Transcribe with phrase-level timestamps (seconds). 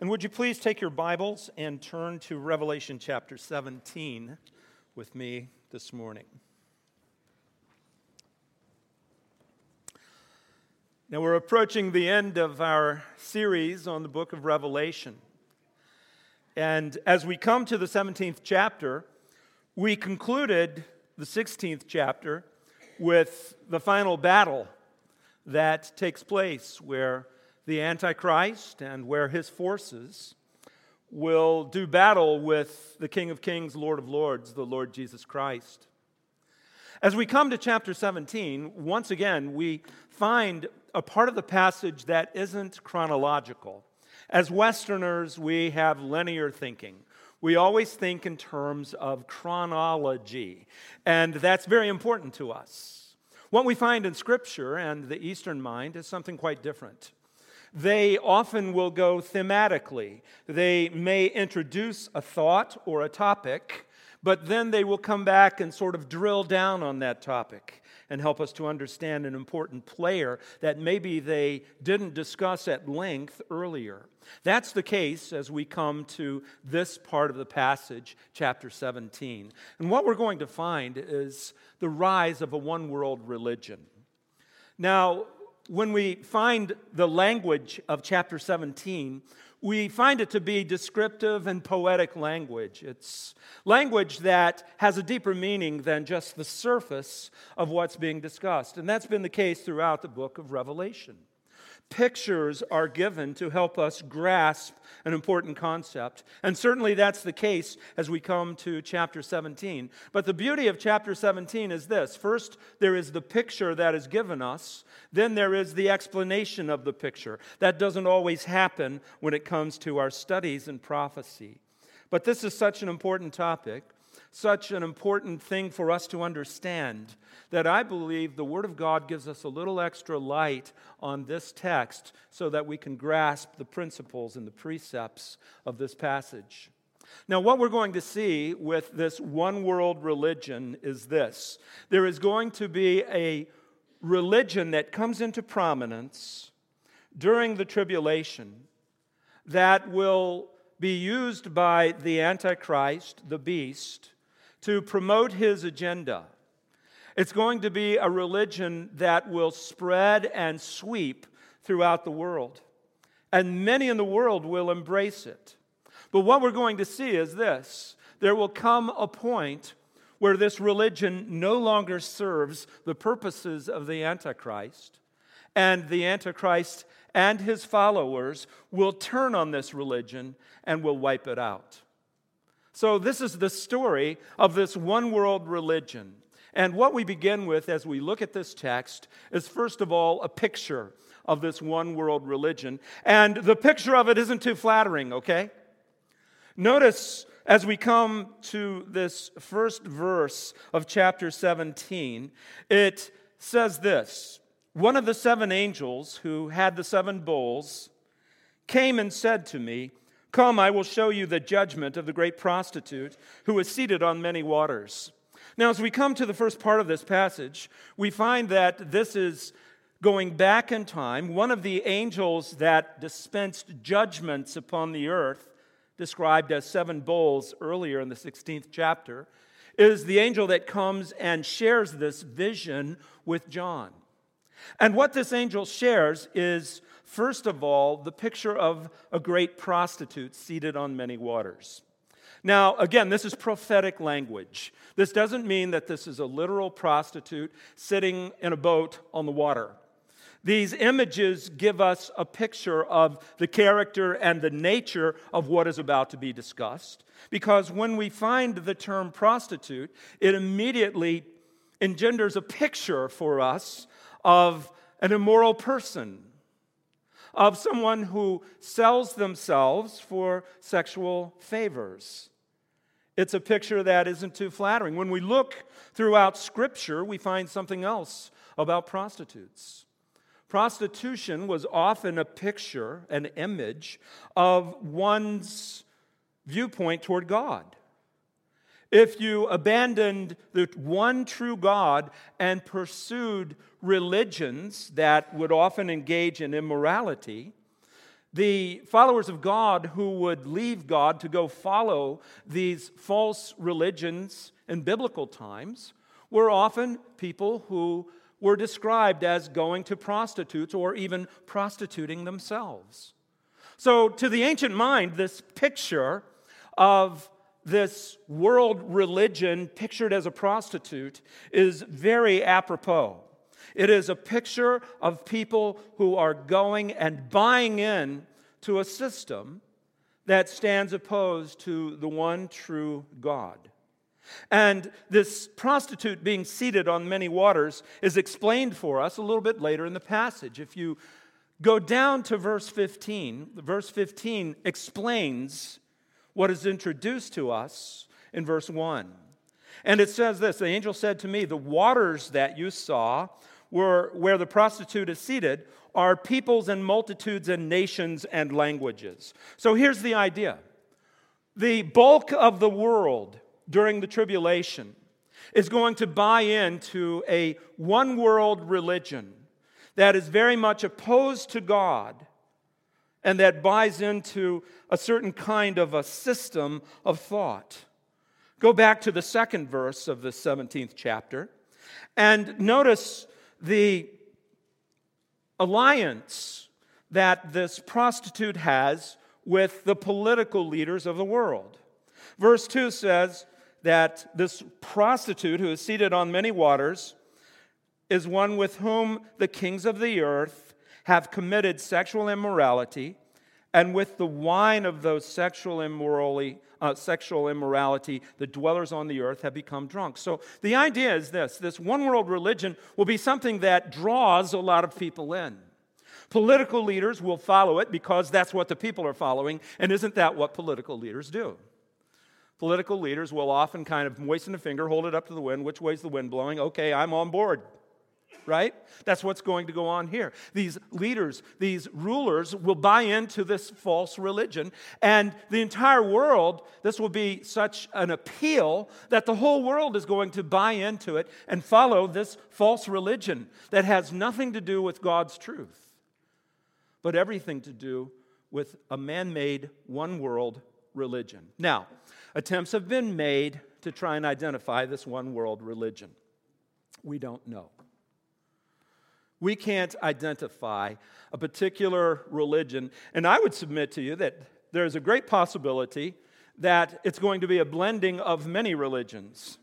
[0.00, 4.38] And would you please take your Bibles and turn to Revelation chapter 17
[4.94, 6.26] with me this morning?
[11.10, 15.16] Now, we're approaching the end of our series on the book of Revelation.
[16.54, 19.04] And as we come to the 17th chapter,
[19.74, 20.84] we concluded
[21.16, 22.44] the 16th chapter
[23.00, 24.68] with the final battle
[25.44, 27.26] that takes place where
[27.68, 30.34] the Antichrist and where his forces
[31.10, 35.86] will do battle with the King of Kings, Lord of Lords, the Lord Jesus Christ.
[37.02, 42.06] As we come to chapter 17, once again, we find a part of the passage
[42.06, 43.84] that isn't chronological.
[44.30, 46.94] As Westerners, we have linear thinking.
[47.42, 50.66] We always think in terms of chronology,
[51.04, 53.14] and that's very important to us.
[53.50, 57.12] What we find in Scripture and the Eastern mind is something quite different.
[57.74, 60.22] They often will go thematically.
[60.46, 63.86] They may introduce a thought or a topic,
[64.22, 68.20] but then they will come back and sort of drill down on that topic and
[68.20, 74.06] help us to understand an important player that maybe they didn't discuss at length earlier.
[74.42, 79.52] That's the case as we come to this part of the passage, chapter 17.
[79.78, 83.80] And what we're going to find is the rise of a one world religion.
[84.78, 85.26] Now,
[85.68, 89.22] when we find the language of chapter 17,
[89.60, 92.82] we find it to be descriptive and poetic language.
[92.82, 98.78] It's language that has a deeper meaning than just the surface of what's being discussed.
[98.78, 101.16] And that's been the case throughout the book of Revelation
[101.90, 106.22] pictures are given to help us grasp an important concept.
[106.42, 109.90] And certainly that's the case as we come to chapter 17.
[110.12, 114.06] But the beauty of chapter 17 is this first, there is the picture that is
[114.06, 117.38] given us, then there is the explanation of the picture.
[117.58, 121.60] That doesn't always happen when it comes to our studies in prophecy.
[122.10, 123.84] But this is such an important topic
[124.30, 127.14] such an important thing for us to understand
[127.50, 131.52] that I believe the Word of God gives us a little extra light on this
[131.52, 136.70] text so that we can grasp the principles and the precepts of this passage.
[137.26, 142.18] Now, what we're going to see with this one world religion is this there is
[142.18, 143.48] going to be a
[144.00, 146.50] religion that comes into prominence
[147.16, 148.54] during the tribulation
[149.46, 154.12] that will be used by the Antichrist, the beast,
[154.62, 156.24] to promote his agenda.
[157.16, 161.26] It's going to be a religion that will spread and sweep
[161.64, 162.60] throughout the world.
[163.32, 165.56] And many in the world will embrace it.
[166.10, 169.74] But what we're going to see is this there will come a point
[170.18, 174.98] where this religion no longer serves the purposes of the Antichrist,
[175.54, 181.38] and the Antichrist and his followers will turn on this religion and will wipe it
[181.38, 181.80] out.
[182.78, 186.14] So, this is the story of this one world religion.
[186.54, 190.22] And what we begin with as we look at this text is, first of all,
[190.22, 190.92] a picture
[191.24, 192.78] of this one world religion.
[193.04, 195.50] And the picture of it isn't too flattering, okay?
[196.56, 202.30] Notice as we come to this first verse of chapter 17,
[202.70, 204.38] it says this
[204.74, 207.90] One of the seven angels who had the seven bowls
[208.68, 209.90] came and said to me,
[210.30, 214.20] Come, I will show you the judgment of the great prostitute who is seated on
[214.20, 215.12] many waters.
[215.56, 219.16] Now, as we come to the first part of this passage, we find that this
[219.16, 219.52] is
[220.02, 221.34] going back in time.
[221.34, 225.48] One of the angels that dispensed judgments upon the earth,
[225.96, 229.26] described as seven bowls earlier in the 16th chapter,
[229.76, 233.90] is the angel that comes and shares this vision with John.
[234.78, 240.34] And what this angel shares is First of all, the picture of a great prostitute
[240.34, 241.80] seated on many waters.
[242.44, 244.74] Now, again, this is prophetic language.
[244.94, 249.32] This doesn't mean that this is a literal prostitute sitting in a boat on the
[249.32, 249.70] water.
[250.44, 255.78] These images give us a picture of the character and the nature of what is
[255.78, 257.04] about to be discussed.
[257.30, 259.90] Because when we find the term prostitute,
[260.20, 261.24] it immediately
[261.80, 263.86] engenders a picture for us
[264.26, 266.24] of an immoral person,
[267.34, 272.30] of someone who sells themselves for sexual favors.
[273.16, 274.94] It's a picture that isn't too flattering.
[274.94, 279.86] When we look throughout Scripture, we find something else about prostitutes.
[280.48, 284.00] Prostitution was often a picture, an image
[284.36, 285.84] of one's
[286.46, 287.76] viewpoint toward God.
[288.90, 296.54] If you abandoned the one true God and pursued religions that would often engage in
[296.54, 297.52] immorality,
[298.32, 304.82] the followers of God who would leave God to go follow these false religions in
[304.82, 305.92] biblical times
[306.30, 308.10] were often people who
[308.40, 313.14] were described as going to prostitutes or even prostituting themselves.
[313.76, 316.22] So, to the ancient mind, this picture
[316.76, 317.30] of
[317.68, 321.20] this world religion pictured as a prostitute
[321.52, 323.20] is very apropos.
[323.74, 328.26] It is a picture of people who are going and buying in
[328.62, 329.60] to a system
[330.26, 333.58] that stands opposed to the one true God.
[334.50, 339.60] And this prostitute being seated on many waters is explained for us a little bit
[339.60, 340.60] later in the passage.
[340.60, 340.98] If you
[341.62, 345.80] go down to verse 15, verse 15 explains
[346.38, 349.12] what is introduced to us in verse 1.
[349.84, 353.26] And it says this The angel said to me, The waters that you saw
[353.72, 355.64] were where the prostitute is seated
[355.96, 359.34] are peoples and multitudes and nations and languages.
[359.56, 360.58] So here's the idea
[361.56, 364.94] the bulk of the world during the tribulation
[365.54, 369.34] is going to buy into a one world religion
[369.96, 372.27] that is very much opposed to God
[373.24, 377.84] and that buys into a certain kind of a system of thought.
[378.58, 381.50] Go back to the second verse of the 17th chapter
[382.16, 383.26] and notice
[383.60, 384.08] the
[385.58, 386.68] alliance
[387.10, 391.78] that this prostitute has with the political leaders of the world.
[392.38, 393.46] Verse 2 says
[393.82, 397.14] that this prostitute who is seated on many waters
[398.10, 400.67] is one with whom the kings of the earth
[401.08, 403.16] have committed sexual immorality,
[403.72, 409.22] and with the wine of those sexual immorality, uh, sexual immorality, the dwellers on the
[409.22, 410.18] earth have become drunk.
[410.18, 414.58] So the idea is this this one world religion will be something that draws a
[414.58, 415.56] lot of people in.
[416.28, 420.36] Political leaders will follow it because that's what the people are following, and isn't that
[420.36, 421.56] what political leaders do?
[422.58, 425.64] Political leaders will often kind of moisten a finger, hold it up to the wind.
[425.64, 426.60] Which way's the wind blowing?
[426.60, 427.62] Okay, I'm on board
[428.48, 428.74] right?
[429.04, 430.32] That's what's going to go on here.
[430.54, 434.72] These leaders, these rulers will buy into this false religion,
[435.02, 440.06] and the entire world, this will be such an appeal that the whole world is
[440.06, 444.80] going to buy into it and follow this false religion that has nothing to do
[444.82, 445.92] with God's truth,
[447.02, 448.10] but everything to do
[448.50, 450.62] with a man made, one world
[450.94, 451.48] religion.
[451.58, 451.86] Now,
[452.34, 456.10] attempts have been made to try and identify this one world religion.
[457.04, 457.70] We don't know.
[459.40, 460.94] We can't identify
[461.32, 462.90] a particular religion.
[463.14, 464.38] And I would submit to you that
[464.72, 466.14] there's a great possibility
[466.58, 469.58] that it's going to be a blending of many religions.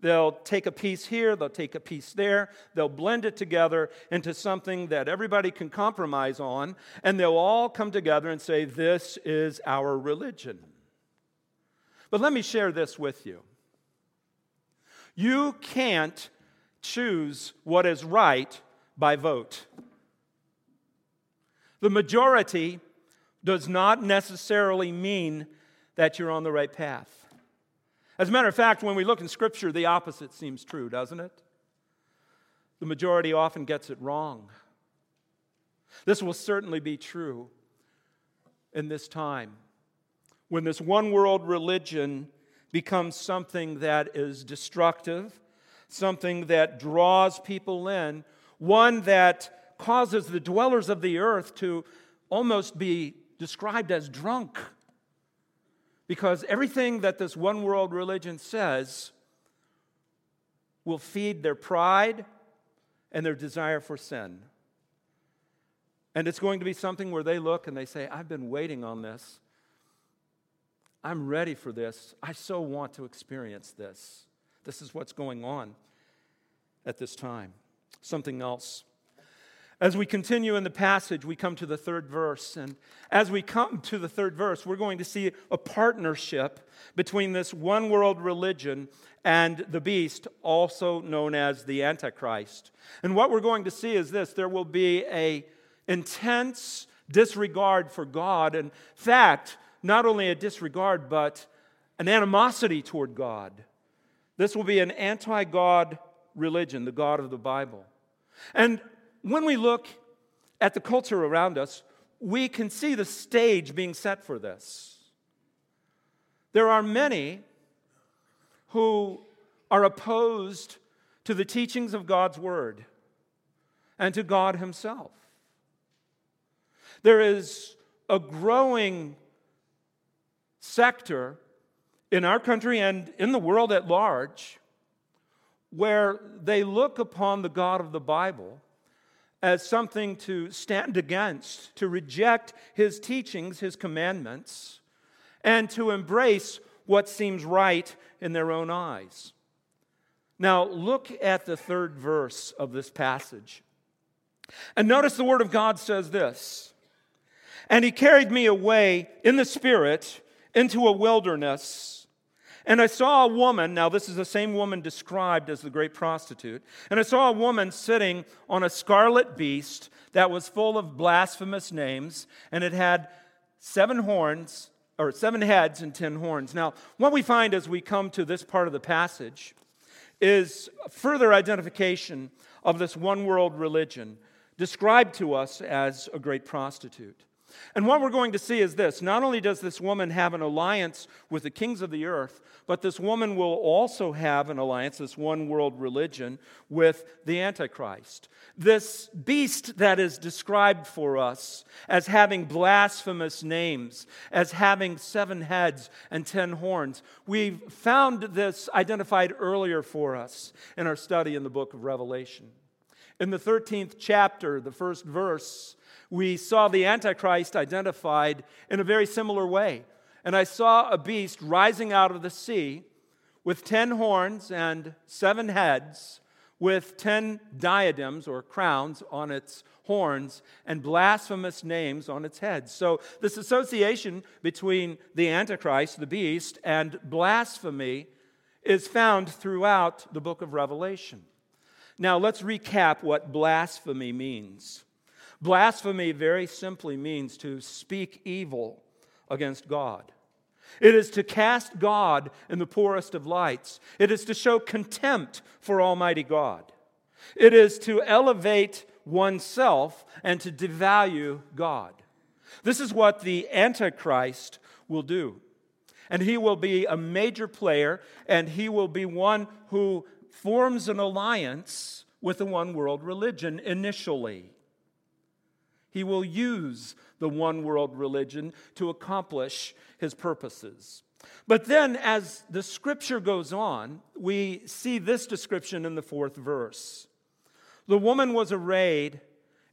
[0.00, 4.34] They'll take a piece here, they'll take a piece there, they'll blend it together into
[4.34, 6.74] something that everybody can compromise on,
[7.04, 10.58] and they'll all come together and say, This is our religion.
[12.10, 13.42] But let me share this with you.
[15.14, 16.28] You can't
[16.82, 18.60] choose what is right
[18.96, 19.66] by vote.
[21.80, 22.80] The majority
[23.44, 25.46] does not necessarily mean
[25.96, 27.26] that you're on the right path.
[28.18, 31.18] As a matter of fact, when we look in Scripture, the opposite seems true, doesn't
[31.18, 31.42] it?
[32.78, 34.48] The majority often gets it wrong.
[36.04, 37.48] This will certainly be true
[38.72, 39.56] in this time
[40.48, 42.28] when this one world religion
[42.72, 45.40] becomes something that is destructive,
[45.88, 48.22] something that draws people in
[48.62, 51.84] one that causes the dwellers of the earth to
[52.30, 54.56] almost be described as drunk.
[56.06, 59.10] Because everything that this one world religion says
[60.84, 62.24] will feed their pride
[63.10, 64.42] and their desire for sin.
[66.14, 68.84] And it's going to be something where they look and they say, I've been waiting
[68.84, 69.40] on this.
[71.02, 72.14] I'm ready for this.
[72.22, 74.26] I so want to experience this.
[74.62, 75.74] This is what's going on
[76.86, 77.54] at this time
[78.02, 78.84] something else.
[79.80, 82.56] As we continue in the passage, we come to the third verse.
[82.56, 82.76] And
[83.10, 87.52] as we come to the third verse, we're going to see a partnership between this
[87.52, 88.86] one world religion
[89.24, 92.70] and the beast, also known as the Antichrist.
[93.02, 95.44] And what we're going to see is this there will be a
[95.88, 98.54] intense disregard for God.
[98.54, 101.46] In fact, not only a disregard, but
[101.98, 103.64] an animosity toward God.
[104.36, 105.98] This will be an anti God
[106.34, 107.84] religion, the God of the Bible.
[108.54, 108.80] And
[109.22, 109.88] when we look
[110.60, 111.82] at the culture around us,
[112.20, 114.98] we can see the stage being set for this.
[116.52, 117.40] There are many
[118.68, 119.20] who
[119.70, 120.76] are opposed
[121.24, 122.84] to the teachings of God's Word
[123.98, 125.12] and to God Himself.
[127.02, 127.76] There is
[128.08, 129.16] a growing
[130.60, 131.38] sector
[132.10, 134.58] in our country and in the world at large
[135.74, 138.60] where they look upon the God of the Bible
[139.42, 144.80] as something to stand against, to reject his teachings, his commandments,
[145.42, 149.32] and to embrace what seems right in their own eyes.
[150.38, 153.62] Now, look at the third verse of this passage.
[154.76, 156.74] And notice the Word of God says this
[157.70, 160.20] And he carried me away in the Spirit
[160.54, 162.01] into a wilderness
[162.66, 165.94] and I saw a woman, now this is the same woman described as the great
[165.94, 170.96] prostitute, and I saw a woman sitting on a scarlet beast that was full of
[170.96, 173.08] blasphemous names, and it had
[173.58, 176.54] seven horns, or seven heads and ten horns.
[176.54, 179.54] Now, what we find as we come to this part of the passage
[180.20, 182.30] is further identification
[182.62, 184.18] of this one world religion
[184.56, 187.24] described to us as a great prostitute.
[187.74, 190.40] And what we're going to see is this not only does this woman have an
[190.40, 194.98] alliance with the kings of the earth, but this woman will also have an alliance,
[194.98, 196.38] this one world religion,
[196.70, 198.28] with the Antichrist.
[198.56, 205.90] This beast that is described for us as having blasphemous names, as having seven heads
[206.10, 211.50] and ten horns, we've found this identified earlier for us in our study in the
[211.50, 212.50] book of Revelation.
[213.20, 215.76] In the 13th chapter, the first verse,
[216.12, 219.82] we saw the Antichrist identified in a very similar way.
[220.26, 222.82] And I saw a beast rising out of the sea
[223.44, 226.20] with ten horns and seven heads,
[226.60, 232.72] with ten diadems or crowns on its horns and blasphemous names on its heads.
[232.72, 238.06] So, this association between the Antichrist, the beast, and blasphemy
[238.62, 241.22] is found throughout the book of Revelation.
[241.96, 244.84] Now, let's recap what blasphemy means.
[245.42, 248.80] Blasphemy very simply means to speak evil
[249.28, 250.12] against God.
[250.80, 253.80] It is to cast God in the poorest of lights.
[253.98, 256.70] It is to show contempt for Almighty God.
[257.36, 261.92] It is to elevate oneself and to devalue God.
[262.62, 265.40] This is what the Antichrist will do.
[266.08, 271.00] And he will be a major player, and he will be one who forms an
[271.00, 274.51] alliance with the one world religion initially.
[275.92, 281.02] He will use the one world religion to accomplish his purposes.
[281.46, 287.06] But then, as the scripture goes on, we see this description in the fourth verse.
[287.86, 289.20] The woman was arrayed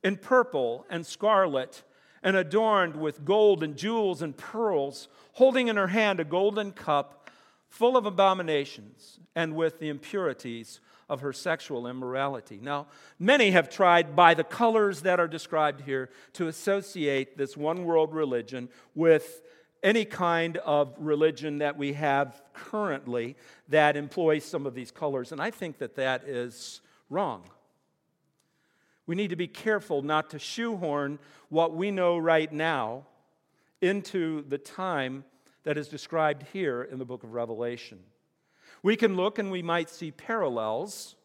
[0.03, 1.83] in purple and scarlet
[2.21, 7.29] and adorned with gold and jewels and pearls, holding in her hand a golden cup
[7.69, 12.59] full of abominations and with the impurities of her sexual immorality.
[12.61, 12.87] Now,
[13.17, 18.13] many have tried by the colors that are described here to associate this one world
[18.13, 19.41] religion with
[19.81, 23.35] any kind of religion that we have currently
[23.69, 25.31] that employs some of these colors.
[25.31, 27.43] And I think that that is wrong.
[29.07, 31.17] We need to be careful not to shoehorn
[31.49, 33.07] what we know right now
[33.81, 35.23] into the time
[35.63, 37.99] that is described here in the book of Revelation.
[38.83, 41.15] We can look and we might see parallels,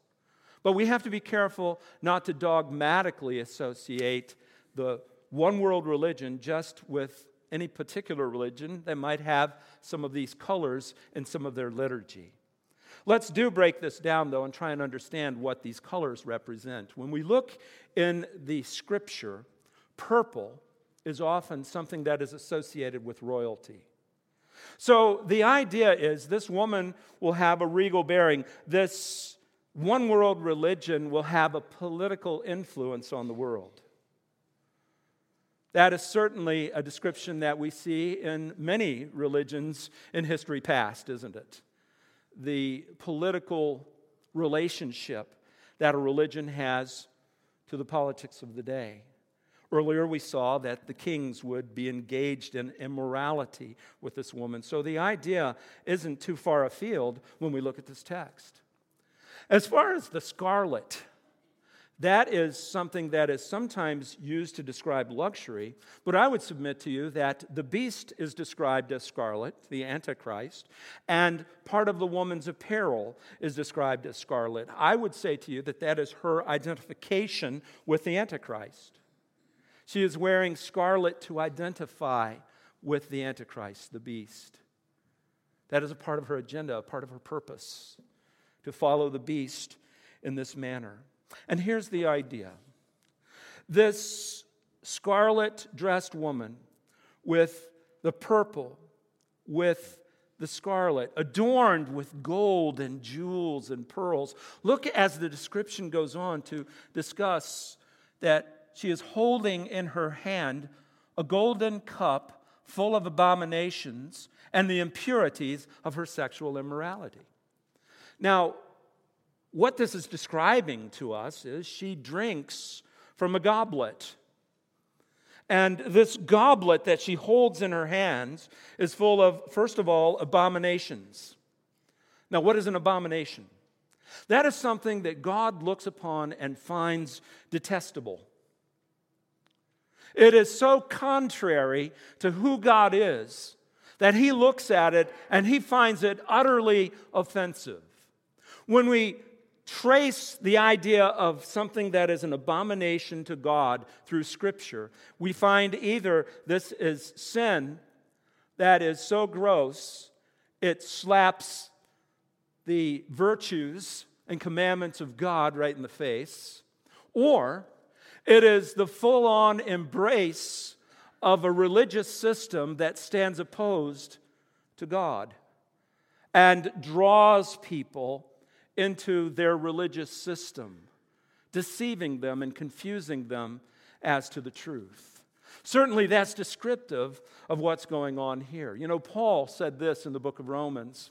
[0.63, 4.35] but we have to be careful not to dogmatically associate
[4.75, 10.35] the one world religion just with any particular religion that might have some of these
[10.35, 12.33] colors in some of their liturgy.
[13.07, 16.97] Let's do break this down, though, and try and understand what these colors represent.
[16.97, 17.59] When we look
[17.97, 19.45] in the scripture,
[19.97, 20.61] purple
[21.05, 23.85] is often something that is associated with royalty.
[24.79, 28.45] So the idea is this woman will have a regal bearing.
[28.67, 29.37] This
[29.73, 33.81] one world religion will have a political influence on the world.
[35.73, 41.35] That is certainly a description that we see in many religions in history past, isn't
[41.35, 41.63] it?
[42.37, 43.89] The political
[44.35, 45.35] relationship
[45.79, 47.09] that a religion has
[47.69, 49.03] to the politics of the day.
[49.75, 54.63] Earlier, we saw that the kings would be engaged in immorality with this woman.
[54.63, 58.61] So the idea isn't too far afield when we look at this text.
[59.51, 61.03] As far as the scarlet,
[61.99, 66.91] that is something that is sometimes used to describe luxury, but I would submit to
[66.91, 70.69] you that the beast is described as scarlet, the Antichrist,
[71.09, 74.69] and part of the woman's apparel is described as scarlet.
[74.77, 79.01] I would say to you that that is her identification with the Antichrist.
[79.87, 82.37] She is wearing scarlet to identify
[82.83, 84.59] with the Antichrist, the beast.
[85.69, 87.97] That is a part of her agenda, a part of her purpose,
[88.65, 89.77] to follow the beast
[90.23, 90.99] in this manner.
[91.49, 92.53] And here's the idea
[93.69, 94.45] this
[94.83, 96.57] scarlet dressed woman
[97.25, 97.71] with
[98.03, 98.79] the purple,
[99.47, 99.99] with
[100.39, 104.35] the scarlet, adorned with gold and jewels and pearls.
[104.63, 107.77] Look as the description goes on to discuss
[108.21, 110.69] that she is holding in her hand
[111.17, 117.21] a golden cup full of abominations and the impurities of her sexual immorality.
[118.19, 118.55] Now,
[119.53, 122.83] what this is describing to us is she drinks
[123.17, 124.17] from a goblet.
[125.49, 130.19] And this goblet that she holds in her hands is full of, first of all,
[130.19, 131.37] abominations.
[132.31, 133.47] Now, what is an abomination?
[134.29, 138.21] That is something that God looks upon and finds detestable.
[140.15, 143.57] It is so contrary to who God is
[143.99, 147.83] that he looks at it and he finds it utterly offensive.
[148.67, 149.17] When we
[149.67, 155.75] trace the idea of something that is an abomination to God through Scripture, we find
[155.75, 157.79] either this is sin
[158.57, 160.11] that is so gross
[160.65, 161.69] it slaps
[162.65, 166.63] the virtues and commandments of God right in the face,
[167.13, 167.67] or
[168.27, 170.77] it is the full on embrace
[171.23, 174.19] of a religious system that stands opposed
[174.77, 175.35] to God
[176.33, 178.27] and draws people
[178.77, 180.79] into their religious system,
[181.53, 183.61] deceiving them and confusing them
[184.03, 185.23] as to the truth.
[185.63, 188.75] Certainly, that's descriptive of what's going on here.
[188.75, 191.11] You know, Paul said this in the book of Romans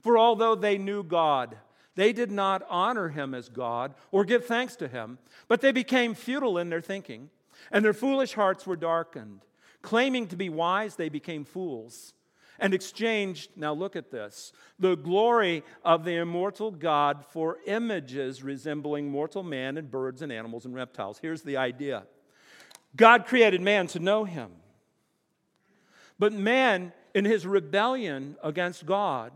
[0.00, 1.56] For although they knew God,
[1.94, 6.14] they did not honor him as God or give thanks to him, but they became
[6.14, 7.30] futile in their thinking,
[7.72, 9.44] and their foolish hearts were darkened.
[9.82, 12.14] Claiming to be wise, they became fools
[12.58, 19.08] and exchanged, now look at this, the glory of the immortal God for images resembling
[19.10, 21.18] mortal man and birds and animals and reptiles.
[21.20, 22.04] Here's the idea
[22.96, 24.50] God created man to know him.
[26.18, 29.32] But man, in his rebellion against God,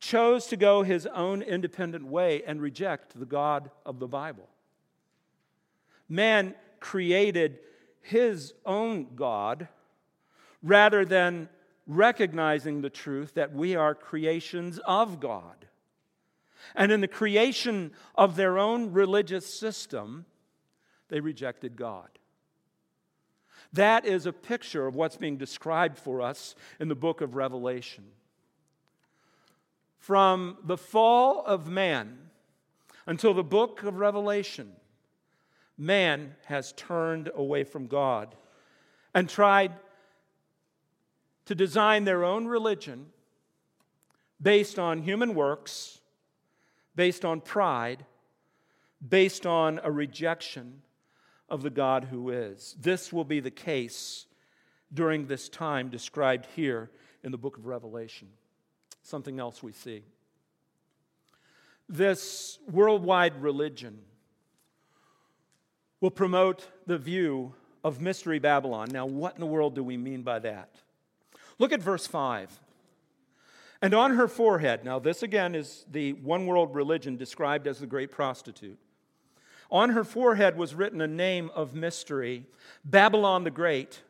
[0.00, 4.48] chose to go his own independent way and reject the God of the Bible.
[6.08, 7.58] Man created
[8.00, 9.68] his own God
[10.62, 11.48] rather than
[11.86, 15.66] recognizing the truth that we are creations of God.
[16.74, 20.24] And in the creation of their own religious system,
[21.08, 22.08] they rejected God.
[23.72, 28.04] That is a picture of what's being described for us in the book of Revelation.
[30.00, 32.18] From the fall of man
[33.06, 34.72] until the book of Revelation,
[35.76, 38.34] man has turned away from God
[39.14, 39.72] and tried
[41.44, 43.08] to design their own religion
[44.40, 46.00] based on human works,
[46.96, 48.06] based on pride,
[49.06, 50.80] based on a rejection
[51.50, 52.74] of the God who is.
[52.80, 54.24] This will be the case
[54.94, 56.90] during this time described here
[57.22, 58.28] in the book of Revelation.
[59.10, 60.04] Something else we see.
[61.88, 63.98] This worldwide religion
[66.00, 68.90] will promote the view of Mystery Babylon.
[68.92, 70.76] Now, what in the world do we mean by that?
[71.58, 72.60] Look at verse 5.
[73.82, 77.88] And on her forehead, now this again is the one world religion described as the
[77.88, 78.78] great prostitute.
[79.72, 82.46] On her forehead was written a name of mystery
[82.84, 84.02] Babylon the Great,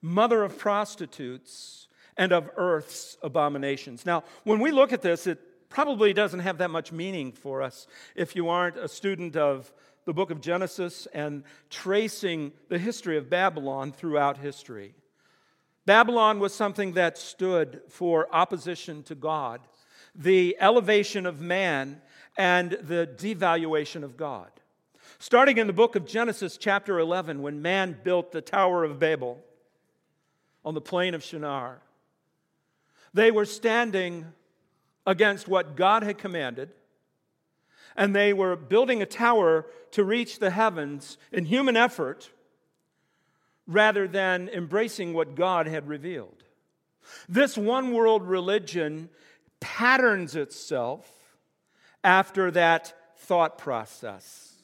[0.00, 1.85] mother of prostitutes
[2.16, 4.06] and of earth's abominations.
[4.06, 7.86] Now, when we look at this, it probably doesn't have that much meaning for us
[8.14, 9.72] if you aren't a student of
[10.04, 14.94] the book of Genesis and tracing the history of Babylon throughout history.
[15.84, 19.60] Babylon was something that stood for opposition to God,
[20.14, 22.00] the elevation of man,
[22.38, 24.50] and the devaluation of God.
[25.18, 29.38] Starting in the book of Genesis, chapter 11, when man built the Tower of Babel
[30.64, 31.80] on the plain of Shinar,
[33.16, 34.26] they were standing
[35.06, 36.70] against what God had commanded,
[37.96, 42.30] and they were building a tower to reach the heavens in human effort
[43.66, 46.44] rather than embracing what God had revealed.
[47.26, 49.08] This one world religion
[49.60, 51.10] patterns itself
[52.04, 54.56] after that thought process.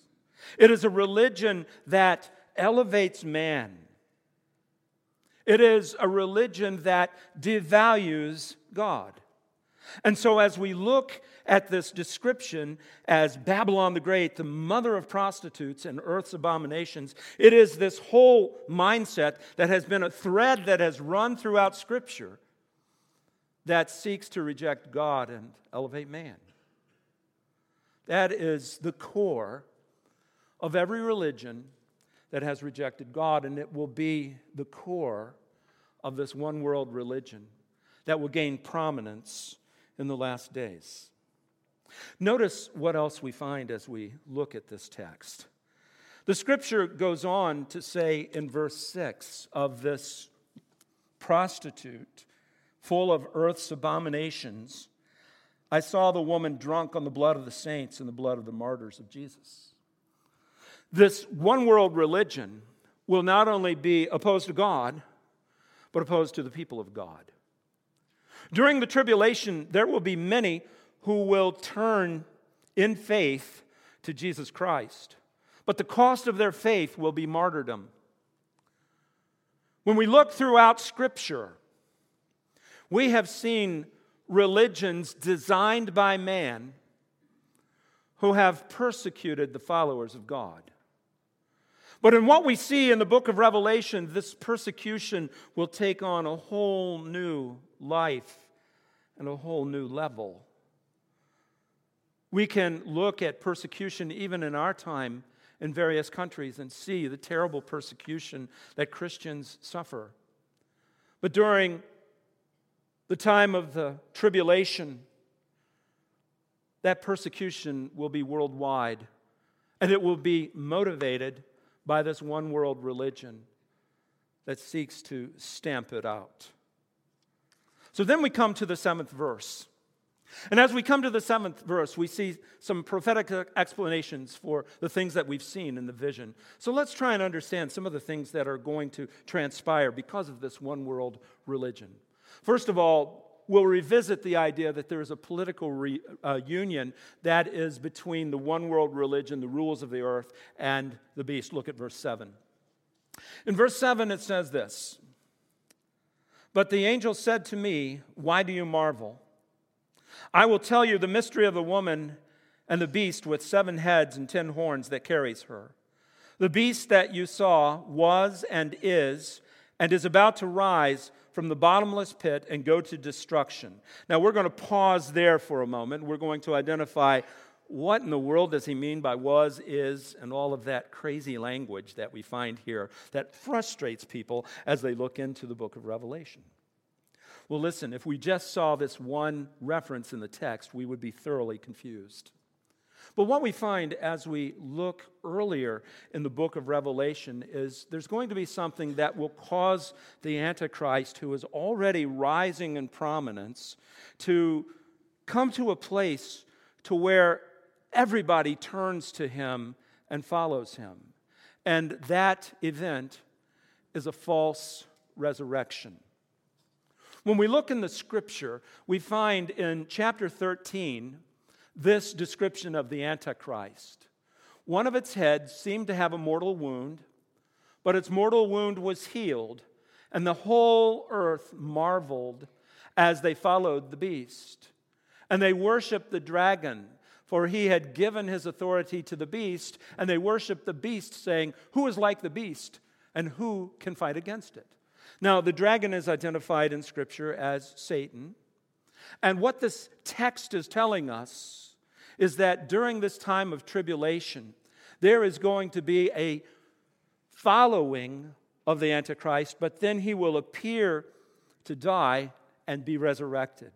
[0.59, 3.79] It is a religion that elevates man
[5.47, 9.15] It is a religion that devalues God.
[10.05, 15.09] And so, as we look at this description as Babylon the Great, the mother of
[15.09, 20.81] prostitutes and earth's abominations, it is this whole mindset that has been a thread that
[20.81, 22.39] has run throughout Scripture
[23.65, 26.37] that seeks to reject God and elevate man.
[28.07, 29.65] That is the core
[30.61, 31.65] of every religion
[32.33, 35.37] that has rejected God, and it will be the core
[36.03, 37.47] of this one world religion
[38.07, 39.57] that will gain prominence
[39.99, 41.11] in the last days.
[42.19, 45.47] Notice what else we find as we look at this text.
[46.25, 50.29] The scripture goes on to say in verse 6 of this
[51.19, 52.25] prostitute
[52.81, 54.89] full of earth's abominations,
[55.71, 58.47] I saw the woman drunk on the blood of the saints and the blood of
[58.47, 59.72] the martyrs of Jesus.
[60.93, 62.63] This one world religion
[63.07, 65.03] will not only be opposed to God,
[65.91, 67.31] but opposed to the people of God.
[68.53, 70.63] During the tribulation, there will be many
[71.03, 72.25] who will turn
[72.77, 73.63] in faith
[74.03, 75.17] to Jesus Christ,
[75.65, 77.89] but the cost of their faith will be martyrdom.
[79.85, 81.55] When we look throughout Scripture,
[82.91, 83.87] we have seen
[84.29, 86.75] religions designed by man
[88.17, 90.63] who have persecuted the followers of God.
[92.03, 96.27] But in what we see in the book of Revelation, this persecution will take on
[96.27, 98.39] a whole new life
[99.17, 100.43] and a whole new level.
[102.33, 105.23] We can look at persecution even in our time
[105.61, 110.11] in various countries and see the terrible persecution that Christians suffer.
[111.21, 111.85] But during
[113.07, 115.01] the time of the tribulation,
[116.83, 119.07] that persecution will be worldwide
[119.81, 121.45] and it will be motivated
[121.87, 123.43] by this one world religion
[124.45, 126.49] that seeks to stamp it out.
[127.93, 129.67] So then we come to the seventh verse.
[130.51, 134.89] And as we come to the seventh verse, we see some prophetic explanations for the
[134.89, 136.35] things that we've seen in the vision.
[136.59, 140.29] So let's try and understand some of the things that are going to transpire because
[140.29, 141.89] of this one world religion.
[142.43, 146.93] First of all, we'll revisit the idea that there is a political re, uh, union
[147.23, 151.53] that is between the one world religion, the rules of the earth, and the beast.
[151.53, 152.33] Look at verse 7.
[153.47, 154.99] In verse 7, it says this
[156.55, 159.21] But the angel said to me, Why do you marvel?
[160.33, 162.17] I will tell you the mystery of the woman
[162.69, 165.75] and the beast with seven heads and ten horns that carries her.
[166.39, 169.41] The beast that you saw was and is,
[169.79, 173.75] and is about to rise from the bottomless pit and go to destruction.
[174.09, 176.05] Now, we're going to pause there for a moment.
[176.05, 177.23] We're going to identify
[177.69, 181.39] what in the world does he mean by was, is, and all of that crazy
[181.39, 185.87] language that we find here that frustrates people as they look into the book of
[185.87, 186.43] Revelation.
[187.49, 191.11] Well, listen, if we just saw this one reference in the text, we would be
[191.11, 192.31] thoroughly confused.
[193.15, 195.83] But what we find as we look earlier
[196.15, 200.39] in the book of Revelation is there's going to be something that will cause the
[200.39, 203.77] Antichrist, who is already rising in prominence,
[204.21, 204.65] to
[205.27, 206.45] come to a place
[206.85, 207.43] to where
[207.93, 209.75] everybody turns to him
[210.09, 210.97] and follows him.
[211.67, 213.21] And that event
[213.95, 214.85] is a false
[215.17, 215.99] resurrection.
[217.25, 221.19] When we look in the scripture, we find in chapter 13,
[221.75, 224.07] this description of the Antichrist.
[224.65, 227.01] One of its heads seemed to have a mortal wound,
[227.83, 229.63] but its mortal wound was healed,
[230.13, 232.47] and the whole earth marveled
[232.97, 234.69] as they followed the beast.
[235.31, 236.89] And they worshiped the dragon,
[237.25, 241.55] for he had given his authority to the beast, and they worshiped the beast, saying,
[241.73, 242.81] Who is like the beast,
[243.15, 244.67] and who can fight against it?
[245.21, 248.35] Now, the dragon is identified in Scripture as Satan.
[249.23, 251.75] And what this text is telling us
[252.19, 254.55] is that during this time of tribulation,
[255.01, 256.43] there is going to be a
[257.31, 258.35] following
[258.67, 261.05] of the Antichrist, but then he will appear
[261.65, 262.33] to die
[262.67, 263.73] and be resurrected.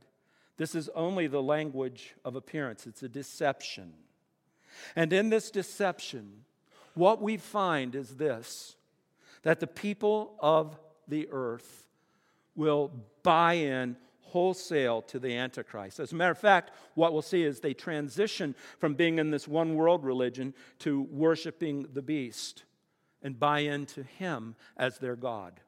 [0.56, 3.92] This is only the language of appearance, it's a deception.
[4.94, 6.44] And in this deception,
[6.94, 8.76] what we find is this
[9.42, 11.86] that the people of the earth
[12.56, 12.90] will
[13.22, 13.96] buy in
[14.36, 15.98] wholesale to the Antichrist.
[15.98, 19.48] As a matter of fact, what we'll see is they transition from being in this
[19.48, 22.64] one world religion to worshiping the beast
[23.22, 25.58] and buy into him as their God.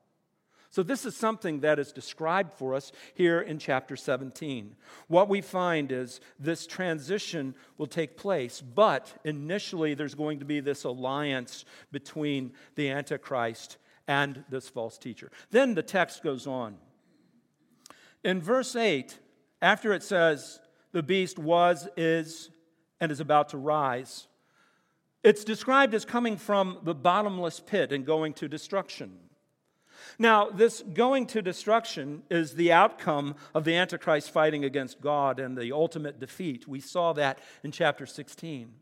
[0.69, 4.77] So, this is something that is described for us here in chapter 17.
[5.07, 10.61] What we find is this transition will take place, but initially there's going to be
[10.61, 15.33] this alliance between the Antichrist and this false teacher.
[15.51, 16.77] Then the text goes on.
[18.25, 19.19] In verse 8,
[19.63, 20.61] after it says,
[20.93, 22.51] the beast was, is,
[23.01, 24.27] and is about to rise,
[25.23, 29.19] it's described as coming from the bottomless pit and going to destruction.
[30.19, 35.57] Now, this going to destruction is the outcome of the Antichrist fighting against God and
[35.57, 36.67] the ultimate defeat.
[36.67, 38.73] We saw that in chapter 16.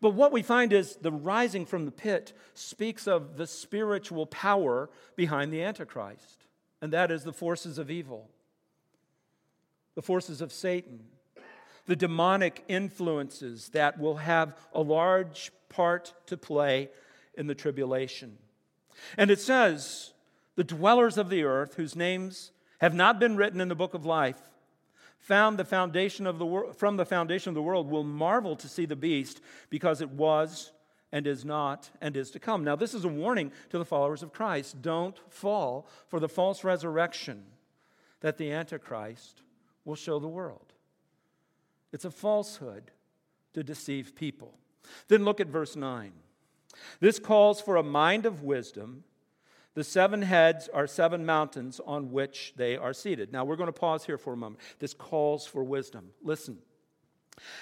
[0.00, 4.88] But what we find is the rising from the pit speaks of the spiritual power
[5.16, 6.46] behind the Antichrist,
[6.80, 8.30] and that is the forces of evil,
[9.96, 11.00] the forces of Satan,
[11.86, 16.90] the demonic influences that will have a large part to play
[17.34, 18.38] in the tribulation.
[19.16, 20.12] And it says,
[20.54, 24.06] the dwellers of the earth, whose names have not been written in the book of
[24.06, 24.38] life,
[25.18, 28.68] found the foundation of the wor- from the foundation of the world will marvel to
[28.68, 30.72] see the beast because it was
[31.10, 32.64] and is not and is to come.
[32.64, 34.82] Now, this is a warning to the followers of Christ.
[34.82, 37.44] Don't fall for the false resurrection
[38.20, 39.42] that the Antichrist
[39.86, 40.74] will show the world.
[41.92, 42.90] It's a falsehood
[43.54, 44.58] to deceive people.
[45.08, 46.12] Then look at verse 9.
[47.00, 49.04] This calls for a mind of wisdom
[49.76, 53.30] the seven heads are seven mountains on which they are seated.
[53.30, 54.62] Now, we're going to pause here for a moment.
[54.78, 56.12] This calls for wisdom.
[56.22, 56.58] Listen.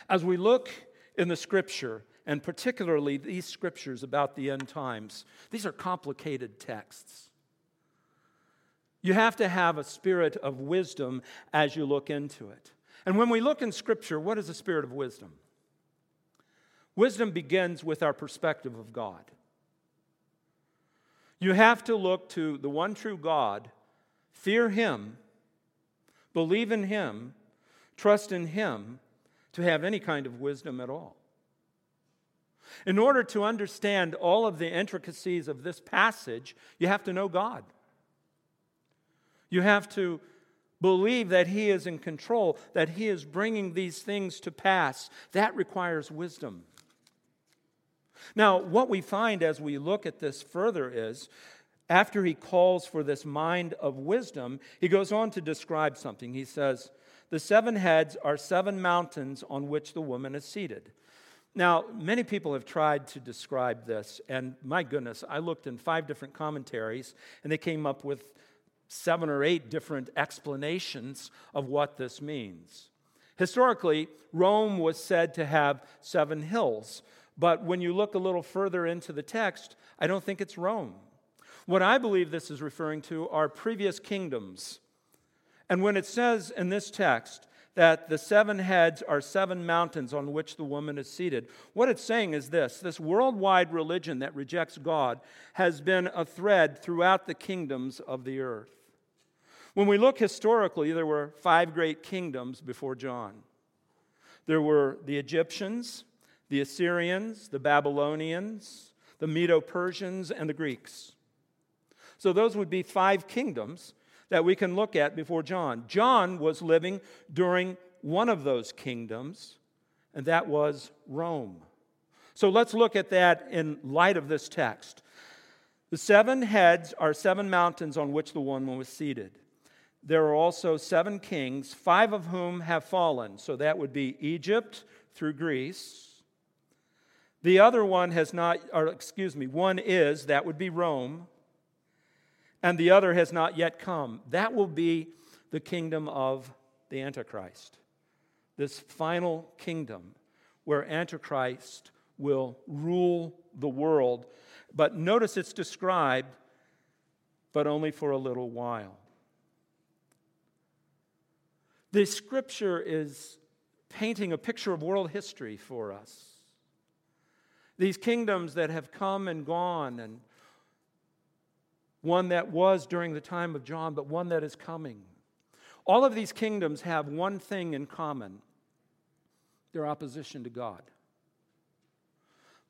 [0.09, 0.71] As we look
[1.19, 7.31] in the scripture, and particularly these scriptures about the end times, these are complicated texts.
[9.05, 11.21] You have to have a spirit of wisdom
[11.53, 12.73] as you look into it.
[13.05, 15.35] And when we look in scripture, what is a spirit of wisdom?
[16.97, 19.31] Wisdom begins with our perspective of God.
[21.39, 23.69] You have to look to the one true God,
[24.33, 25.19] fear Him,
[26.33, 27.35] believe in Him,
[27.99, 29.01] trust in Him
[29.53, 31.15] to have any kind of wisdom at all.
[32.87, 37.29] In order to understand all of the intricacies of this passage, you have to know
[37.29, 37.65] God.
[39.55, 40.21] You have to
[40.81, 45.09] believe that He is in control, that He is bringing these things to pass.
[45.31, 46.65] That requires wisdom.
[48.35, 51.29] Now, what we find as we look at this further is
[51.89, 56.33] after he calls for this mind of wisdom, he goes on to describe something.
[56.33, 56.91] He says,
[57.31, 60.91] The seven heads are seven mountains on which the woman is seated.
[61.55, 66.09] Now, many people have tried to describe this, and my goodness, I looked in five
[66.09, 67.15] different commentaries,
[67.45, 68.33] and they came up with
[68.89, 72.89] seven or eight different explanations of what this means.
[73.37, 77.03] Historically, Rome was said to have seven hills.
[77.37, 80.95] But when you look a little further into the text, I don't think it's Rome.
[81.67, 84.81] What I believe this is referring to are previous kingdoms.
[85.69, 90.33] And when it says in this text that the seven heads are seven mountains on
[90.33, 94.79] which the woman is seated, what it's saying is this this worldwide religion that rejects
[94.79, 95.21] God
[95.55, 98.71] has been a thread throughout the kingdoms of the earth.
[99.75, 103.43] When we look historically, there were five great kingdoms before John.
[104.47, 106.05] There were the Egyptians,
[106.49, 111.13] the Assyrians, the Babylonians, the Medo Persians, and the Greeks.
[112.19, 113.95] So those would be five kingdoms
[114.31, 115.85] that we can look at before John.
[115.89, 117.01] John was living
[117.33, 119.59] during one of those kingdoms,
[120.15, 121.57] and that was Rome.
[122.35, 125.03] So let's look at that in light of this text.
[125.91, 129.33] The seven heads are seven mountains on which the one was seated.
[130.03, 133.39] There are also seven kings, five of whom have fallen.
[133.39, 134.85] So that would be Egypt
[135.15, 136.15] through Greece,
[137.45, 141.29] the other one has not, or excuse me, one is, that would be Rome,
[142.65, 144.23] and the other has not yet come.
[144.31, 145.09] That will be
[145.51, 146.51] the kingdom of
[146.89, 147.77] the Antichrist.
[148.57, 150.15] This final kingdom
[150.65, 154.25] where Antichrist will rule the world.
[154.75, 156.35] But notice it's described,
[157.53, 158.97] but only for a little while.
[161.93, 163.37] The scripture is
[163.91, 166.41] painting a picture of world history for us.
[167.77, 170.21] These kingdoms that have come and gone, and
[172.05, 175.03] one that was during the time of John, but one that is coming.
[175.87, 178.41] All of these kingdoms have one thing in common
[179.73, 180.83] their opposition to God.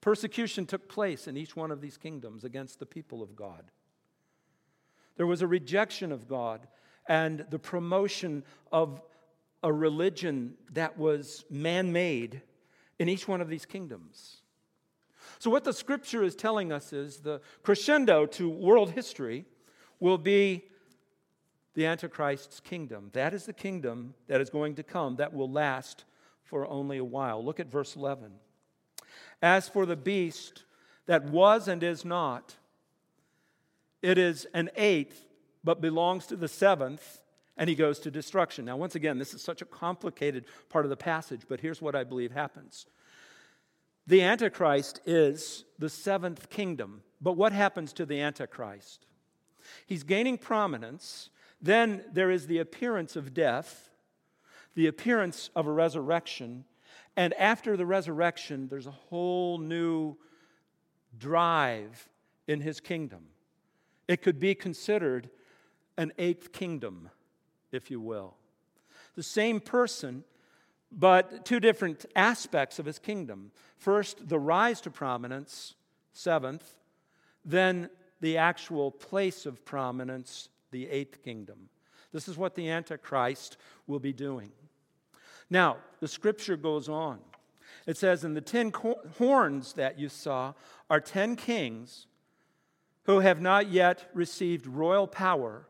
[0.00, 3.70] Persecution took place in each one of these kingdoms against the people of God.
[5.16, 6.66] There was a rejection of God
[7.08, 8.42] and the promotion
[8.72, 9.00] of
[9.62, 12.42] a religion that was man made
[12.98, 14.42] in each one of these kingdoms.
[15.44, 19.44] So, what the scripture is telling us is the crescendo to world history
[20.00, 20.64] will be
[21.74, 23.10] the Antichrist's kingdom.
[23.12, 26.04] That is the kingdom that is going to come that will last
[26.44, 27.44] for only a while.
[27.44, 28.32] Look at verse 11.
[29.42, 30.64] As for the beast
[31.04, 32.56] that was and is not,
[34.00, 35.26] it is an eighth,
[35.62, 37.20] but belongs to the seventh,
[37.58, 38.64] and he goes to destruction.
[38.64, 41.94] Now, once again, this is such a complicated part of the passage, but here's what
[41.94, 42.86] I believe happens.
[44.06, 49.06] The Antichrist is the seventh kingdom, but what happens to the Antichrist?
[49.86, 51.30] He's gaining prominence.
[51.60, 53.90] Then there is the appearance of death,
[54.74, 56.64] the appearance of a resurrection,
[57.16, 60.16] and after the resurrection, there's a whole new
[61.16, 62.08] drive
[62.46, 63.26] in his kingdom.
[64.08, 65.30] It could be considered
[65.96, 67.08] an eighth kingdom,
[67.72, 68.34] if you will.
[69.14, 70.24] The same person,
[70.96, 73.50] but two different aspects of his kingdom.
[73.76, 75.74] First, the rise to prominence,
[76.12, 76.78] seventh,
[77.44, 81.68] then the actual place of prominence, the eighth kingdom.
[82.12, 84.52] This is what the Antichrist will be doing.
[85.50, 87.18] Now, the scripture goes on.
[87.86, 88.72] It says, In the ten
[89.18, 90.54] horns that you saw
[90.88, 92.06] are ten kings
[93.04, 95.66] who have not yet received royal power,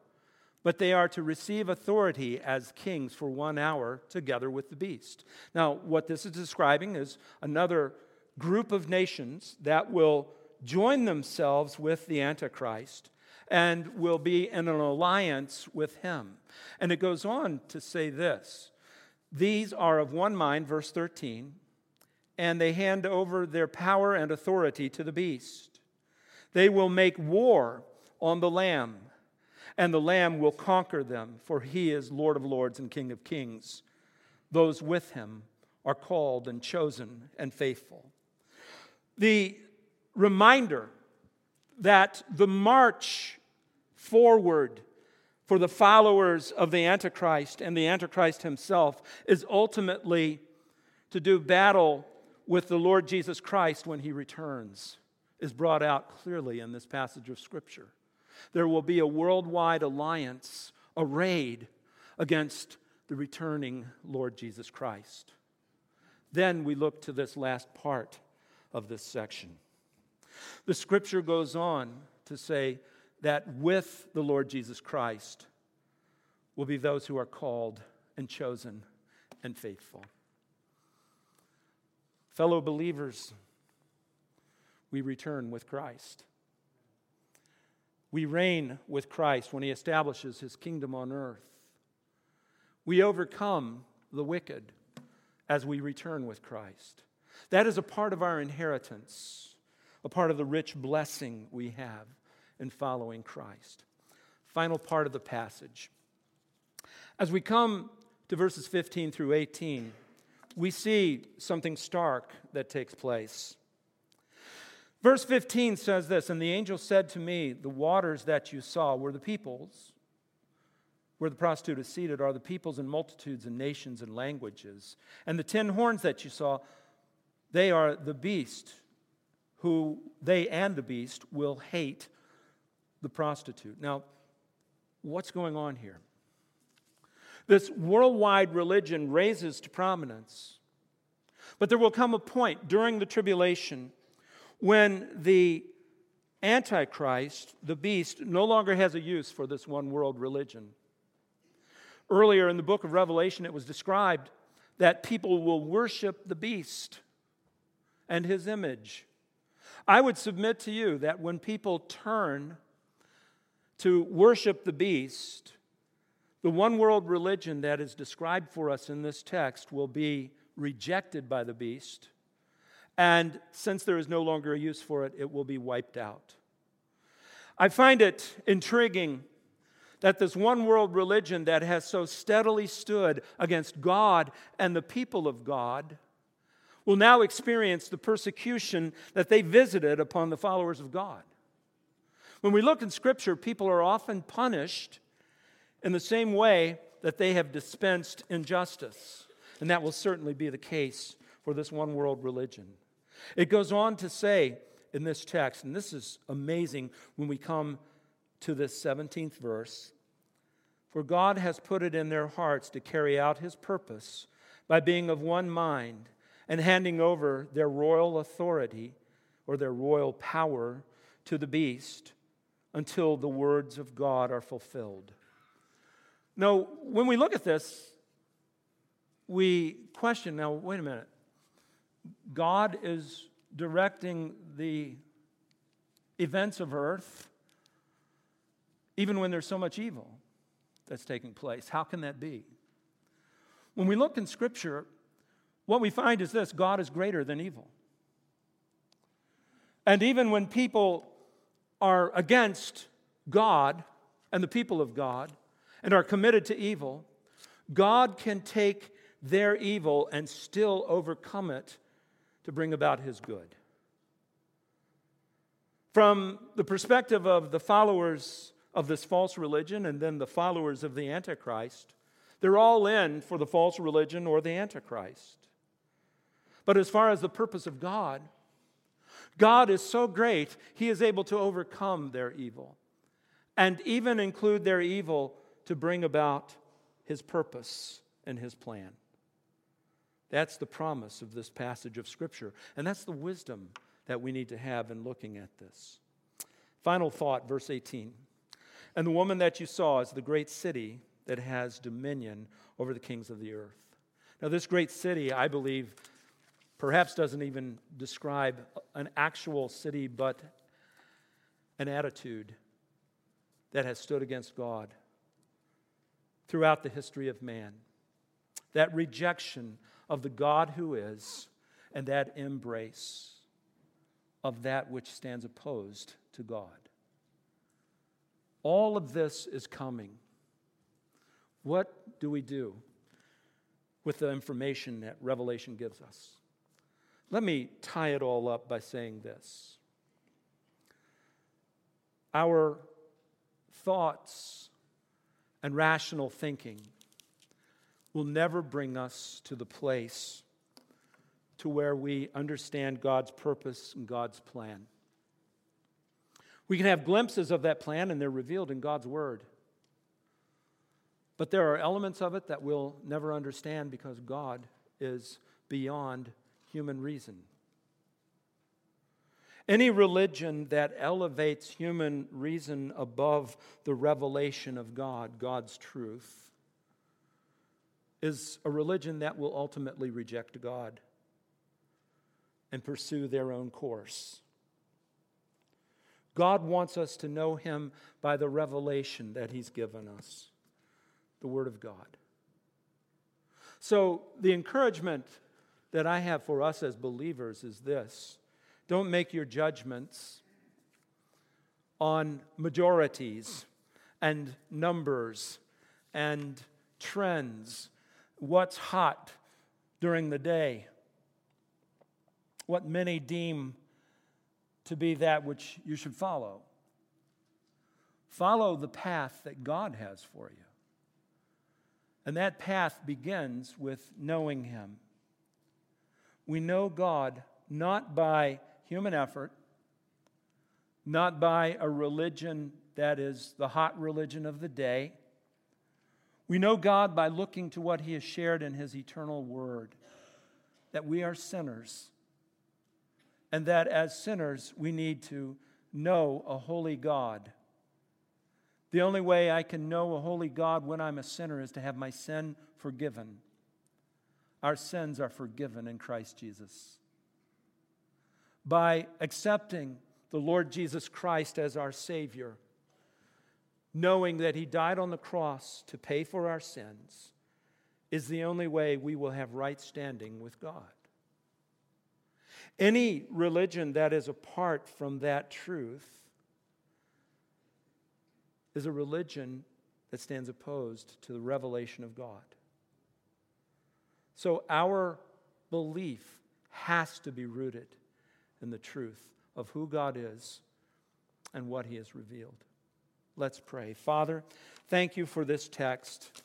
[0.64, 5.24] but they are to receive authority as kings for one hour together with the beast.
[5.54, 7.92] Now, what this is describing is another
[8.38, 10.26] group of nations that will
[10.64, 13.10] join themselves with the Antichrist
[13.48, 16.38] and will be in an alliance with him.
[16.80, 18.70] And it goes on to say this
[19.30, 21.54] These are of one mind, verse 13,
[22.38, 25.80] and they hand over their power and authority to the beast.
[26.54, 27.82] They will make war
[28.18, 28.96] on the Lamb,
[29.76, 33.24] and the Lamb will conquer them, for he is Lord of lords and King of
[33.24, 33.82] kings.
[34.50, 35.42] Those with him
[35.84, 38.12] are called and chosen and faithful.
[39.18, 39.58] The
[40.14, 40.90] reminder
[41.80, 43.38] that the march
[43.94, 44.80] forward
[45.46, 50.40] for the followers of the Antichrist and the Antichrist himself is ultimately
[51.10, 52.06] to do battle
[52.46, 54.98] with the Lord Jesus Christ when he returns,
[55.38, 57.88] is brought out clearly in this passage of Scripture.
[58.52, 61.68] There will be a worldwide alliance arrayed
[62.18, 62.76] against
[63.08, 65.32] the returning Lord Jesus Christ.
[66.32, 68.18] Then we look to this last part
[68.72, 69.56] of this section.
[70.66, 71.92] The scripture goes on
[72.26, 72.80] to say
[73.22, 75.46] that with the Lord Jesus Christ
[76.56, 77.80] will be those who are called
[78.16, 78.82] and chosen
[79.42, 80.04] and faithful.
[82.30, 83.32] Fellow believers,
[84.90, 86.24] we return with Christ.
[88.14, 91.42] We reign with Christ when he establishes his kingdom on earth.
[92.84, 94.70] We overcome the wicked
[95.48, 97.02] as we return with Christ.
[97.50, 99.56] That is a part of our inheritance
[100.04, 102.06] a part of the rich blessing we have
[102.60, 103.82] in following Christ.
[104.46, 105.90] Final part of the passage.
[107.18, 107.90] As we come
[108.28, 109.92] to verses 15 through 18,
[110.54, 113.56] we see something stark that takes place.
[115.04, 118.96] Verse 15 says this And the angel said to me, The waters that you saw
[118.96, 119.92] were the peoples.
[121.18, 124.96] Where the prostitute is seated are the peoples and multitudes and nations and languages.
[125.26, 126.58] And the ten horns that you saw,
[127.52, 128.74] they are the beast
[129.58, 132.08] who they and the beast will hate
[133.00, 133.80] the prostitute.
[133.80, 134.02] Now,
[135.02, 136.00] what's going on here?
[137.46, 140.58] This worldwide religion raises to prominence.
[141.58, 143.92] But there will come a point during the tribulation
[144.58, 145.64] when the
[146.42, 150.70] Antichrist, the beast, no longer has a use for this one world religion.
[152.10, 154.30] Earlier in the book of Revelation, it was described
[154.78, 157.00] that people will worship the beast
[158.08, 159.06] and his image.
[159.88, 162.58] I would submit to you that when people turn
[163.78, 165.54] to worship the beast,
[166.42, 171.28] the one world religion that is described for us in this text will be rejected
[171.28, 172.10] by the beast.
[172.96, 176.34] And since there is no longer a use for it, it will be wiped out.
[177.58, 179.24] I find it intriguing
[180.00, 185.26] that this one world religion that has so steadily stood against God and the people
[185.26, 185.98] of God
[186.84, 191.22] will now experience the persecution that they visited upon the followers of God.
[192.42, 195.00] When we look in Scripture, people are often punished
[195.82, 199.26] in the same way that they have dispensed injustice.
[199.60, 202.66] And that will certainly be the case for this one world religion.
[203.36, 204.58] It goes on to say
[204.92, 207.78] in this text, and this is amazing when we come
[208.40, 209.92] to this 17th verse
[210.90, 214.26] For God has put it in their hearts to carry out his purpose
[214.68, 216.08] by being of one mind
[216.48, 218.94] and handing over their royal authority
[219.46, 220.84] or their royal power
[221.24, 222.12] to the beast
[222.72, 225.12] until the words of God are fulfilled.
[226.36, 227.92] Now, when we look at this,
[229.28, 231.08] we question now, wait a minute.
[232.32, 234.96] God is directing the
[236.18, 237.28] events of earth
[238.96, 240.08] even when there's so much evil
[240.86, 241.68] that's taking place.
[241.68, 242.44] How can that be?
[243.74, 244.86] When we look in Scripture,
[245.66, 247.68] what we find is this God is greater than evil.
[249.86, 251.06] And even when people
[251.80, 252.86] are against
[253.28, 253.84] God
[254.32, 255.32] and the people of God
[255.82, 257.04] and are committed to evil,
[257.72, 258.90] God can take
[259.22, 261.78] their evil and still overcome it
[262.44, 263.54] to bring about his good.
[265.92, 270.94] From the perspective of the followers of this false religion and then the followers of
[270.94, 271.94] the Antichrist,
[272.40, 275.38] they're all in for the false religion or the Antichrist.
[276.66, 278.22] But as far as the purpose of God,
[279.38, 282.76] God is so great, He is able to overcome their evil
[283.56, 285.34] and even include their evil
[285.66, 286.54] to bring about
[287.04, 288.90] His purpose and His plan.
[290.30, 293.68] That's the promise of this passage of Scripture, and that's the wisdom
[294.06, 295.98] that we need to have in looking at this.
[296.82, 298.12] Final thought, verse 18.
[298.96, 302.46] And the woman that you saw is the great city that has dominion
[302.78, 303.78] over the kings of the earth.
[304.42, 305.94] Now, this great city, I believe,
[306.78, 308.56] perhaps doesn't even describe
[308.94, 310.38] an actual city, but
[311.78, 312.54] an attitude
[313.72, 314.92] that has stood against God
[316.46, 317.72] throughout the history of man.
[318.74, 319.78] That rejection
[320.08, 321.48] of the God who is,
[321.92, 323.32] and that embrace
[324.42, 326.68] of that which stands opposed to God.
[328.62, 330.10] All of this is coming.
[331.62, 332.74] What do we do
[334.04, 336.30] with the information that Revelation gives us?
[337.30, 339.78] Let me tie it all up by saying this.
[342.34, 342.78] Our
[343.84, 344.68] thoughts
[345.62, 346.80] and rational thinking
[348.14, 350.42] will never bring us to the place
[351.58, 354.86] to where we understand God's purpose and God's plan.
[356.68, 359.42] We can have glimpses of that plan and they're revealed in God's word.
[361.36, 364.66] But there are elements of it that we'll never understand because God
[365.00, 366.30] is beyond
[366.72, 367.40] human reason.
[369.68, 376.53] Any religion that elevates human reason above the revelation of God, God's truth,
[378.24, 380.98] is a religion that will ultimately reject God
[382.72, 384.40] and pursue their own course.
[386.34, 390.46] God wants us to know Him by the revelation that He's given us
[391.42, 392.16] the Word of God.
[393.78, 395.26] So, the encouragement
[395.92, 398.38] that I have for us as believers is this
[398.88, 400.40] don't make your judgments
[402.00, 403.66] on majorities
[404.22, 405.58] and numbers
[406.14, 406.62] and
[406.98, 407.90] trends,
[408.48, 409.32] what's hot
[410.00, 410.86] during the day,
[412.66, 413.74] what many deem
[414.84, 416.62] to be that which you should follow.
[418.28, 420.64] Follow the path that God has for you.
[422.26, 424.96] And that path begins with knowing Him.
[426.46, 429.52] We know God not by human effort,
[431.06, 435.12] not by a religion that is the hot religion of the day.
[436.46, 439.94] We know God by looking to what He has shared in His eternal word
[440.92, 442.10] that we are sinners,
[443.50, 445.56] and that as sinners we need to
[445.92, 447.50] know a holy God.
[448.92, 451.80] The only way I can know a holy God when I'm a sinner is to
[451.80, 453.38] have my sin forgiven.
[454.62, 456.98] Our sins are forgiven in Christ Jesus.
[458.64, 459.96] By accepting
[460.30, 462.56] the Lord Jesus Christ as our Savior,
[463.94, 467.30] knowing that He died on the cross to pay for our sins,
[468.10, 470.82] is the only way we will have right standing with God.
[472.78, 476.08] Any religion that is apart from that truth
[478.74, 479.64] is a religion
[480.10, 482.42] that stands opposed to the revelation of God.
[484.34, 485.18] So our
[485.70, 486.24] belief
[486.70, 487.86] has to be rooted
[488.60, 490.60] in the truth of who God is
[491.52, 492.64] and what He has revealed.
[493.36, 493.94] Let's pray.
[493.94, 494.44] Father,
[494.88, 496.42] thank you for this text.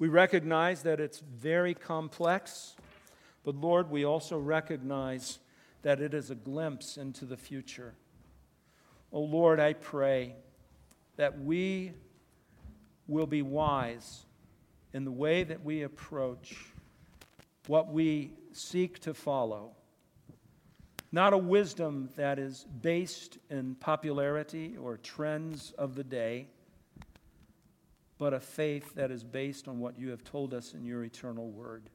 [0.00, 2.74] We recognize that it's very complex,
[3.44, 5.38] but Lord, we also recognize
[5.82, 7.94] that it is a glimpse into the future.
[9.12, 10.34] Oh Lord, I pray
[11.16, 11.92] that we
[13.06, 14.24] will be wise
[14.92, 16.56] in the way that we approach
[17.68, 19.76] what we seek to follow.
[21.12, 26.46] Not a wisdom that is based in popularity or trends of the day,
[28.16, 31.50] but a faith that is based on what you have told us in your eternal
[31.50, 31.90] word.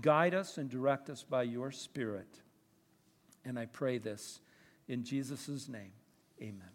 [0.00, 2.40] Guide us and direct us by your Spirit.
[3.44, 4.40] And I pray this
[4.86, 5.92] in Jesus' name.
[6.40, 6.71] Amen.